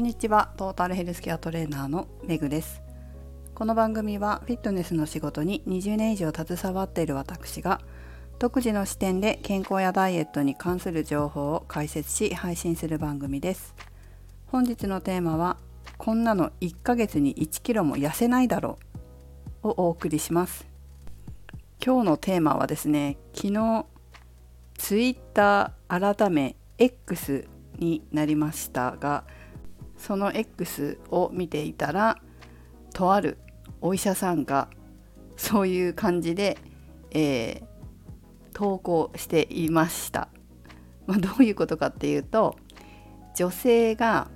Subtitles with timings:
[0.00, 0.50] んにちは。
[0.56, 2.80] トータルヘルスケアトレーナーのめぐです。
[3.54, 7.82] この番組はフィットネスの仕事に20年以上携わっている私が
[8.38, 13.74] 独自の視点で健康やダイエットに関する情報を解説し配信する番組です。
[14.46, 15.58] 本日のテーマは
[15.98, 18.78] こんなの1ヶ月に1キロも痩せないだろ
[19.62, 20.66] うをお送りします。
[21.84, 23.84] 今日のテーマはですね昨日
[24.78, 27.46] ツイッター改め X
[27.78, 29.24] になりましたが
[30.00, 32.18] その X を見ていたら
[32.92, 33.36] とある
[33.80, 34.68] お医者さんが
[35.36, 36.58] そういう感じで、
[37.10, 37.64] えー、
[38.52, 40.28] 投稿していました、
[41.06, 42.56] まあ、どういうことかっていうと
[43.34, 44.28] 女性が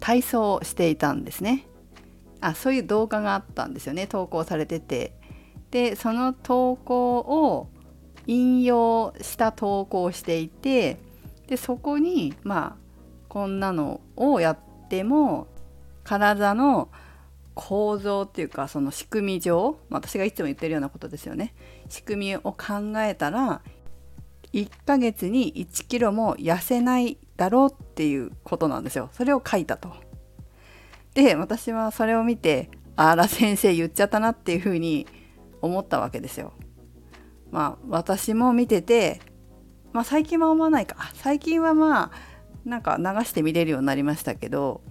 [0.00, 1.66] 体操をしていたんですね。
[2.40, 4.06] あそういう動画があったんですよね。
[4.06, 5.14] 投稿されてて。
[5.70, 7.68] でその投稿を
[8.26, 10.98] 引用した投稿をしていて
[11.48, 12.86] でそこにまあ
[13.28, 15.48] こんなのをやっても
[16.04, 16.88] 体の
[17.54, 21.54] 構造っていうかその仕組み上私がいつも言ってるようなことですよね
[21.88, 23.62] 仕組みを考えたら
[24.52, 29.92] 1ヶ月に1キロも痩せないだろうっていうことなんですよそれを書いたと。
[31.14, 35.06] で私はそれを見てあら先生言っちゃったなっていうふうに
[35.62, 36.52] 思ったわけですよ。
[37.50, 39.20] まあ私も見てて
[39.92, 42.35] まあ最近は思わないか最近はまあ
[42.66, 44.82] なんか流して見れるようになりましたけど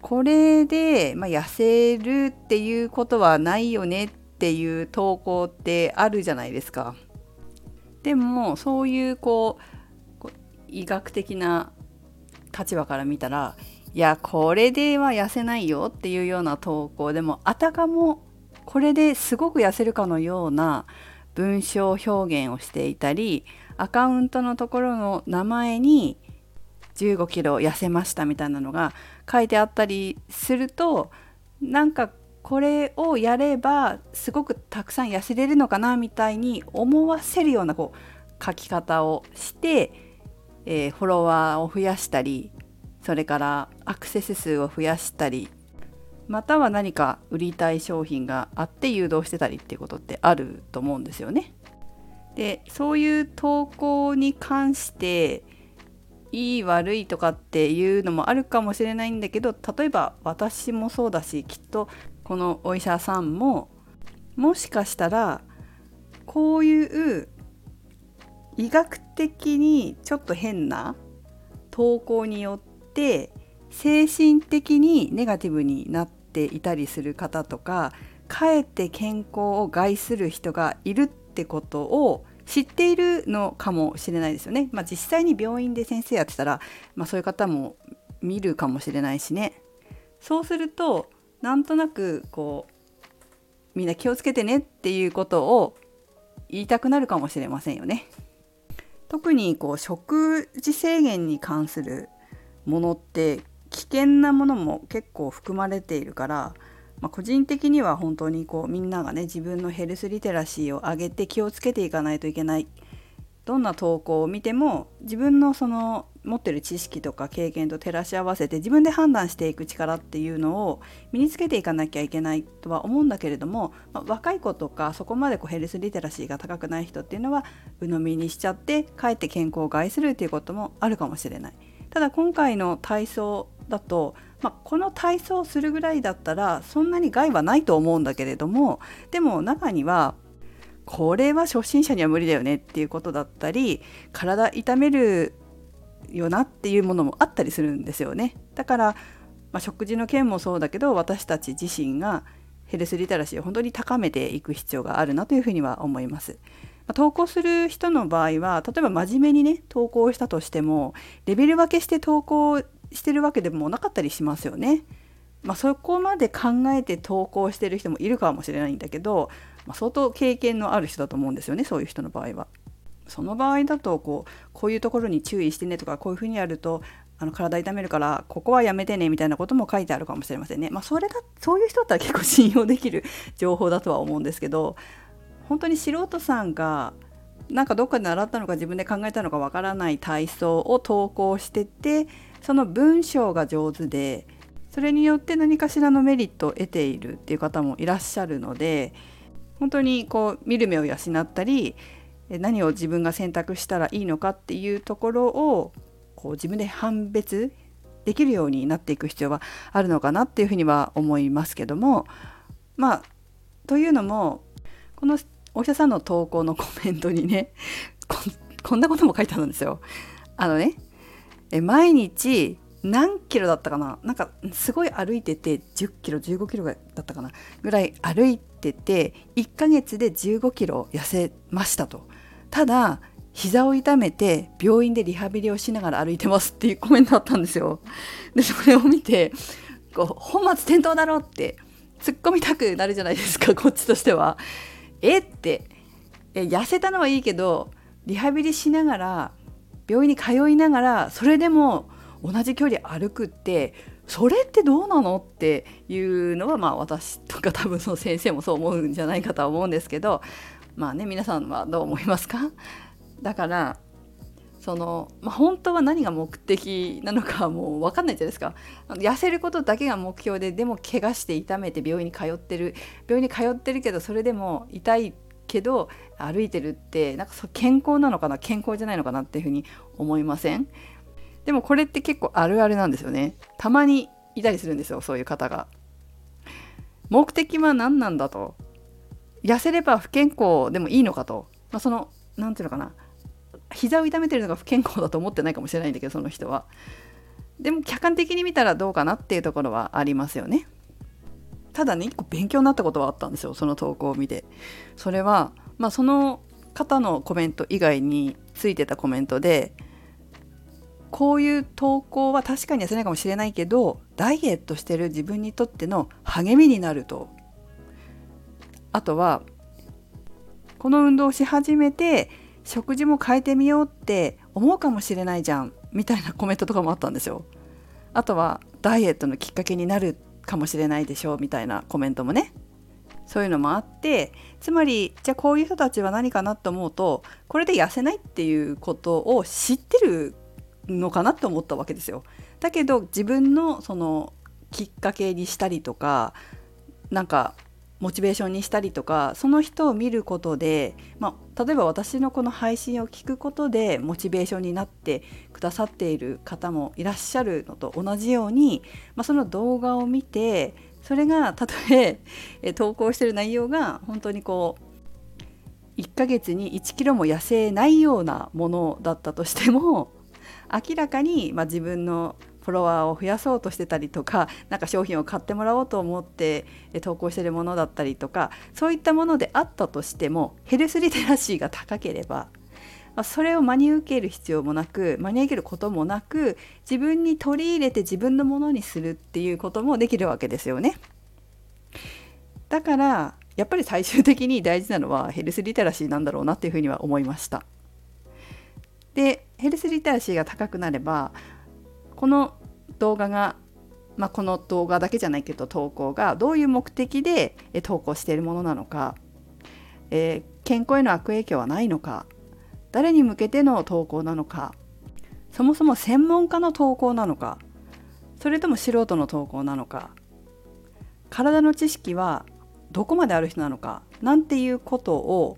[0.00, 6.94] これで、まあ、痩せるっていうことはないよねっていう投稿ってあるじゃないですか。
[8.04, 9.58] でもそういうこ
[10.22, 10.28] う
[10.68, 11.72] 医学的な
[12.56, 13.56] 立場から見たら
[13.92, 18.22] いやこれでは痩せないよっていうような投稿でもあたかも
[18.64, 20.86] これですごく痩せるかのような
[21.34, 23.44] 文章表現をしていたり
[23.76, 26.18] アカウントのところの名前に
[26.98, 28.92] 15キロ痩せましたみたいなのが
[29.30, 31.10] 書いてあったりすると
[31.60, 32.10] なんか
[32.42, 39.92] これをやればすごくたくさん痩せれるのかなみたいに思わせるようなこう書き方をして、
[40.64, 42.50] えー、フォロワーを増やしたり
[43.02, 45.48] それからアクセス数を増やしたり
[46.26, 51.54] または何か売りたい商品があって誘導してたりっていうことってあると思うんですよね。
[52.34, 55.42] でそういう投稿に関して
[56.32, 61.88] いい悪いとかっていうのもあるかもしれないんだけど例えば私もそうだしきっと
[62.24, 63.70] このお医者さんも
[64.36, 65.40] もしかしたら
[66.26, 67.28] こういう
[68.56, 70.94] 医学的にちょっと変な
[71.70, 73.30] 投稿によって
[73.70, 77.92] 精神的にネガティブになっていたりする方とか
[78.26, 84.70] かえって健康を害する人がいるってことを知っているのかもしれないですよね。
[84.72, 86.60] まあ、実際に病院で先生やってたら、
[86.96, 87.76] まあ、そういう方も
[88.22, 89.60] 見るかもしれないしね。
[90.18, 91.10] そうすると
[91.42, 92.72] なんとなくこう
[93.78, 95.76] みんな気をつけてねっていうことを
[96.48, 98.06] 言いたくなるかもしれませんよね。
[99.08, 102.08] 特にこう食事制限に関する
[102.64, 106.54] ものって危険なものも結構含まれているから
[107.00, 112.66] まあ、個人的には本当にこうみんながね自分のヘルスリテラシーを上げて気をつけていかないといけない
[113.44, 120.82] どんな投稿を見ても自分のその持ってる知識とか経験と照らし合わせて自分で判断していく力っていうのを
[121.12, 127.46] 身につけていかなきゃいけないとは思うんだけれども、まあ、若い子とかそこまでこうヘルスリテラシーが高くない人っていうのは
[127.80, 131.54] 鵜呑みにしちゃってかえって健康を害するっていうこともあるかもしれない。
[131.88, 140.14] ただ今回の体操だとまあ、この体操をするぐらいだったらそんなに害はないと思うんだけれどもでも中には
[140.84, 143.82] これは初心者には無理だよねっていうことだったり
[144.12, 145.34] 体痛める
[146.10, 148.84] よなっていうものもあったりするんですよねだから、
[149.52, 152.24] まあ、食事の件もそうだけど私たち自身が
[152.68, 156.38] ヘルスリテラシーを本当に高めていく必要があるなというふうには思います。
[156.94, 160.94] 投稿する人の場合は例えば真面目にね投稿したとしても
[161.26, 162.62] レベル分けして投稿
[162.92, 164.82] してるわけでもなかったりしますよね。
[165.42, 169.30] まあ、そこまで考えて投稿してる人もいるかもしれないんだけど、
[169.66, 172.46] まあ、相当経験のある人だと思うんですよねそういう人の場合は。
[173.06, 176.82] その場合だとこうこういうところに注意してねとかこういうふうにやると
[177.18, 180.68] あの体痛めるからここはやめてねみたいなことも書いてあるかもしれませんね。
[180.70, 183.02] まあ、それだそういう人だったら結構信用できる
[183.36, 184.76] 情報だとは思うんですけど
[185.48, 186.92] 本当に素人さんが
[187.48, 192.06] なんかどっかで習ったのか自分で考えたのかわからない体操を投稿してて
[192.42, 194.26] その文章が上手で
[194.70, 198.92] それによって何かしらのメリットを得ているっていう方もいらっしゃるので
[199.58, 201.74] 本当にこう見る目を養ったり
[202.28, 205.72] 何を自分が選択したらいいのかっていうところを
[206.14, 207.52] こう自分で判別
[208.04, 209.42] できるようになっていく必要は
[209.72, 212.06] あるのかなっていうふうには思いますけども
[212.76, 213.02] まあ
[213.66, 214.42] というのも
[214.96, 215.18] この
[215.54, 217.52] お医者さんの投稿のコメントにね
[218.62, 219.80] こんなことも書いてあるんですよ。
[220.36, 220.74] あのね
[221.50, 223.98] え毎日何キロだったかな？
[224.02, 227.30] なんかすごい歩いてて10キロ15キロだったかな？
[227.62, 232.06] ぐらい歩いてて1ヶ月で15キロ痩せましたと。
[232.50, 233.00] ただ
[233.32, 237.80] 膝を痛めて病院でリハビリをしながら歩いてますっていうコメントあったんですよ。
[238.34, 239.32] でそれを見て
[239.94, 241.56] こう本末転倒だろって
[242.00, 244.38] 突っ込みたくなるじゃないですかこっちとしては。
[245.02, 245.68] えって。
[246.34, 247.70] え痩せたのはいいけど
[248.06, 249.32] リハビリしながら
[249.88, 251.88] 病院に通いながらそれでも
[252.22, 253.74] 同じ距離歩くって
[254.06, 260.22] それってどうなのっていうのはまあ私とか多分その先生もそう思うんじゃないかとは思うんですけど
[260.76, 262.50] まあね皆さんはどう思いますか？
[263.22, 263.76] だから
[264.60, 268.54] その、まあ、本当は何が目的なのかはもう分かんないじゃないですか。
[268.88, 272.74] 痩せることだけが目標ででも怪我して痛めて病院に通ってる
[273.06, 275.14] 病院に通ってるけどそれでも痛い
[275.48, 279.64] けど歩いてるってなんか健康なのかな健康じゃないのかなっていうふうに
[279.96, 280.68] 思いません？
[281.44, 283.34] でもこれって結構あるあるなんですよね。
[283.56, 285.66] たまにいたりするんですよそういう方が。
[287.08, 288.54] 目的は何なんだと。
[289.42, 292.92] 痩せれば不健康でもいいのかと、まあ、その何て言うのかな。
[293.72, 296.66] 膝を痛めてるのが不健康だと思ってないかもしれないんだけどその人は。
[297.58, 300.68] でも客観的に見たらどうかなっていうところはありますよね。
[301.78, 304.44] ただね一個勉強になったことはあったんですよその投稿を見て
[304.96, 306.40] それはまあその
[306.74, 309.72] 方のコメント以外についてたコメントで
[311.12, 317.28] こういう投稿は確かに痩せないかもしれないけどダイエットしてる自分にとっての励みになると
[318.90, 319.42] あとは
[320.80, 322.28] この運動をし始めて
[322.64, 327.44] 食事も変えてみようって思うかもしれないじゃんみたいなコメントとかもあったんですよ。
[328.14, 332.52] あとはダイエットのきっかけになるかもしれないでしょうみたいなコメントもね
[333.26, 340.34] そういうのもあってつまりじゃあこういう人たちは何かなと思うとこれで痩せないっていうことを知ってる
[340.88, 342.24] のかなって思ったわけですよ。
[342.60, 344.32] だけど自分のその
[344.70, 346.32] きっかけにしたりとか
[347.10, 347.54] なんか
[348.00, 355.22] モチベーションにしたりとかその人を見ることで、まあ、例えば私のこの配信を聞くことでモチベーションになって
[355.52, 358.82] くださっている方もいらっしゃるのと同じように、
[359.16, 362.20] まあ、その動画を見てそれがたとえ
[362.74, 364.76] 投稿してる内容が本当にこ
[365.96, 370.12] う1ヶ月に1キロも痩せないようなものだったとしても
[370.72, 372.36] 明らかに、まあ、自分の
[372.68, 376.66] フォロワーを増やそうとしてたりとか何か商品を買ってもらおうと思って
[377.00, 382.48] 投稿してるものだったりとかそういったものであったとしてもヘルスリテラシーが高ければ
[383.24, 390.98] それを真に受ける必要もなく真に受けることもなく自分に取り入れて自分のものにするっていうこともできるわけですよね。
[392.68, 397.64] だからやっぱり最終的に大事なのはヘルスリテラシーなんだろうなっていうふうには思いました。
[399.14, 401.32] でヘルスリテラシーが高くなれば
[402.18, 402.54] この
[402.98, 403.54] 動画が、
[404.16, 409.14] まあ、この動画だけじゃないけど投稿がどういう目的で投稿しているものなのか、
[410.10, 412.26] えー、健康への悪影響はないのか
[412.90, 414.74] 誰に向けての投稿なのか
[415.52, 417.58] そもそも専門家の投稿なのか
[418.42, 420.10] それとも素人の投稿なのか
[421.30, 422.44] 体の知識は
[422.90, 425.56] どこまである人なのかなんていうことを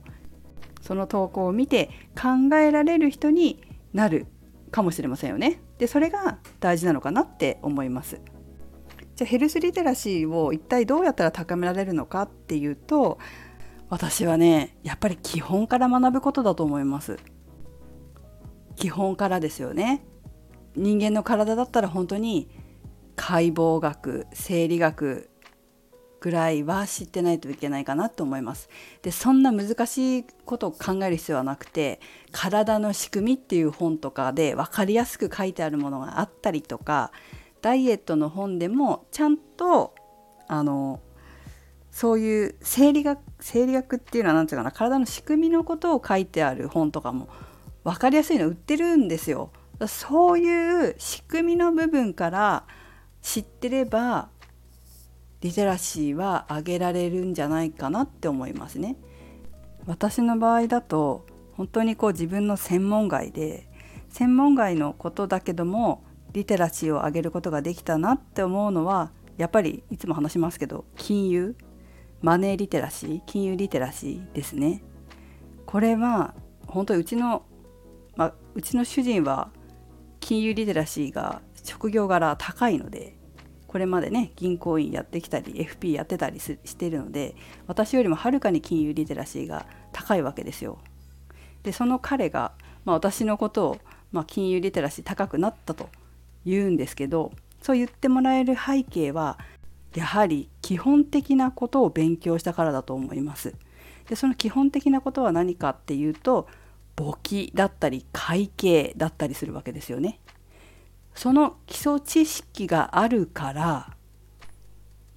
[0.82, 3.62] その投稿を見て考えられる人に
[3.94, 4.26] なる
[4.70, 5.62] かもしれませんよね。
[5.80, 8.20] でそれが大事なのかなって思います。
[9.16, 13.18] じゃあヘルスリテラシーを一体どうやったら高められるのかっていうと
[13.88, 17.16] 私はねやっぱり基本から学ぶことだと思います。
[18.76, 20.04] 基本からですよね。
[20.76, 22.50] 人間の体だったら本当に
[23.16, 25.29] 解剖学生理学
[26.20, 28.68] ぐらいは知ってないといけないかなと思います。
[29.02, 32.00] でそんな難しいことを考える必要はなくて
[32.30, 37.10] 「体の仕組み」っていう本とかで分かりやすく書いてあるものがあったりとか
[37.62, 39.94] ダイエットの本でもちゃんと
[40.46, 41.00] あの
[41.90, 47.28] そういう生理学生理学っていうのは何て言うかな体の仕組みのことを書いてある本とかも
[47.82, 49.50] 分かりやすいの売ってるんですよ。
[49.86, 52.64] そういう仕組みの部分から
[53.22, 54.28] 知ってれば
[55.40, 58.96] リテラシーは上げられるんじゃないかなって思いますね。
[59.86, 63.68] 私の場合だと本当にこう自分の専門外で
[64.10, 71.56] 専門外のことだけどもリテラシーを上げることができたなって思うのはやっぱりいつも話しますけど金融
[72.20, 74.82] マネーリテラシー金融リテラシーですね。
[75.64, 76.34] これは
[76.66, 77.44] 本当にうちの、
[78.16, 79.50] まあ、うちの主人は
[80.18, 83.16] 金融リテラシーが職業柄高いので
[83.70, 87.36] これまでね銀行員やってきたり FP やってたりしてるので
[87.68, 90.78] 私よりもはるかに金融リテラシーが高いわけですよ。
[91.62, 92.50] でその彼が、
[92.84, 93.78] まあ、私のことを、
[94.10, 95.88] まあ、金融リテラシー高くなったと
[96.44, 97.30] 言うんですけど
[97.62, 99.38] そう言ってもらえる背景は
[99.94, 103.54] やはり基本的なことを勉強したからだと思います。
[104.08, 106.48] でその基本的なことは何かっていうと
[106.96, 110.18] 簿記だったり会計だったりするわけですよね。
[111.20, 113.94] その基礎知識があるから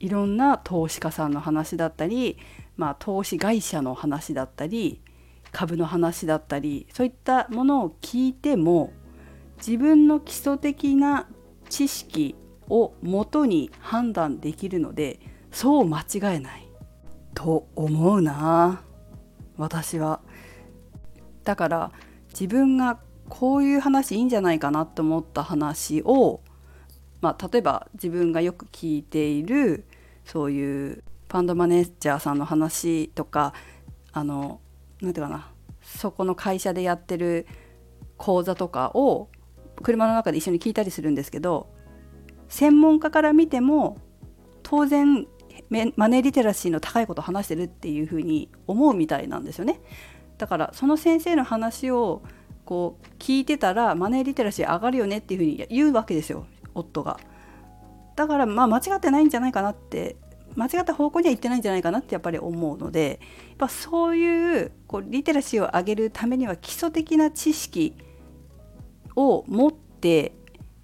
[0.01, 2.37] いろんな投資家さんの話だったり、
[2.75, 4.99] まあ、投資会社の話だったり
[5.53, 8.91] 株の話だったりそういったものを聞いても
[9.65, 11.29] 自分の基礎的な
[11.69, 12.35] 知識
[12.67, 15.21] をもとに判断できるので
[15.53, 16.67] そう間違えない
[17.33, 18.83] と思うな
[19.55, 20.19] 私は。
[21.45, 21.91] だから
[22.31, 22.99] 自分が
[23.33, 26.41] こういう話いいんじゃないかなと思った話を、
[27.19, 29.85] まあ、例えば自分がよく聞いている
[30.23, 33.55] そういうファンドマネージャーさんの話とか
[34.11, 34.61] あの
[35.01, 37.47] 何て言うかなそこの会社でやってる
[38.17, 39.29] 講座とかを
[39.81, 41.73] 車の中で一緒に聞いたりするんですけど
[42.49, 43.97] 専門家から見ても
[44.61, 45.25] 当然
[45.95, 49.81] マネーリテラシーの高いことを話してるっていうふうに思うみたいなんですよね。
[50.37, 52.21] だからその先生の話を
[52.65, 57.19] こう聞いてたらマネーリテラシー上がるよねっていうふうに言うわけですよ夫が。
[58.15, 60.17] だからまあ間違ってないんじゃないかなって
[60.55, 67.95] 間違った方向には行ってないんじゃないかなってやっぱり思うのでやっぱそういうこうリテラシーを上げるためには基礎的な知識
[69.15, 70.33] を持って、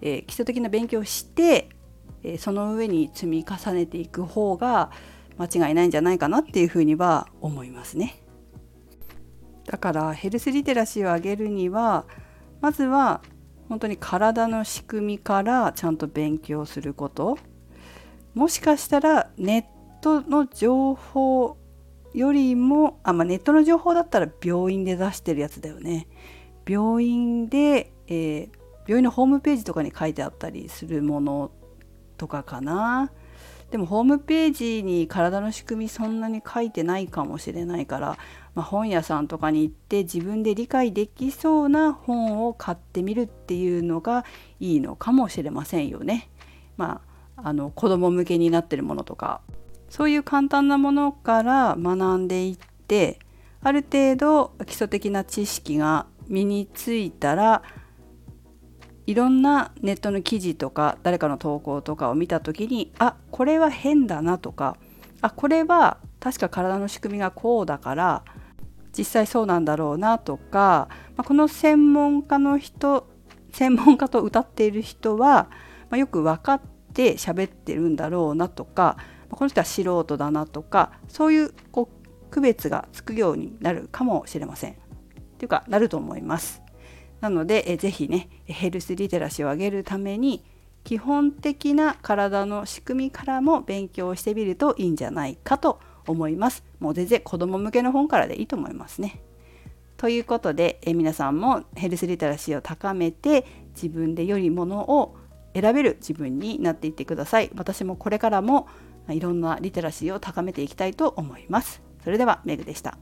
[0.01, 1.69] えー、基礎的な勉強をして、
[2.23, 4.91] えー、その上に積み重ねていく方が
[5.37, 8.21] 間違いないんじゃないかなっていうふうには思いますね。
[9.69, 12.05] だからヘルスリテラシーを上げるには
[12.59, 13.21] まずは
[13.69, 17.37] 本当に体の仕組みからちゃんと勉強すること。
[18.33, 21.57] もしかしたらネットの情報
[22.15, 26.07] よりもあ、まあ、ネットの情報だったら病院で出してるやつだよね。
[26.67, 28.49] 病院で、えー、
[28.87, 31.51] 病院のホームページとかに書いてあったりするもの
[32.17, 33.11] とかかな。
[33.71, 38.17] でもホームページに体の仕組みそんなに書いてないかもしれないから
[38.55, 44.25] まあ、本屋さんとかに行って自分で理解できそうな本を買ってみるっていうのが
[44.59, 46.29] いいのかもしれませんよね。
[46.75, 47.01] ま
[47.37, 49.39] あ、あの子供向けになってるものとか
[49.89, 52.57] そういう簡単なものから学んでいっ
[52.87, 53.19] て
[53.61, 57.63] ある程度基礎的な知識が身についたら
[59.09, 64.77] いろんなネットの記事とか誰かの投稿とかを見た時にあこれは変だなとか
[65.21, 68.23] あこれは確か体の仕組みがこうだから
[68.95, 73.09] 実際そうなんだろうなとか、まあ、この専門家の人
[73.51, 75.49] 専門家と歌っている人は、
[75.89, 76.61] まあ、よく分かっ
[76.93, 84.75] て喋ってるんだろうなとか、まあ、この人は素人だなとかそういうこう区別がつくようになるかもしれません。
[85.39, 86.61] というかなると思います。
[87.21, 90.43] なのでえぜひねヘルスリテラシーを上げるために
[90.83, 96.63] 基本的な体の仕組みからも勉強してみるといいんじゃないかと思います。
[96.79, 99.21] もう全然子供向けの本からでいいと思いますね。
[99.97, 103.45] ということでえ皆さんもヘルスリテラシーを高めて
[103.75, 105.17] 自分で良いものを
[105.53, 107.51] 選べる自分になっていってください。
[107.55, 108.67] 私もこれからも
[109.09, 111.81] いろんなリテラシーを高めていきたいと思います。
[112.03, 112.97] それではメグでした。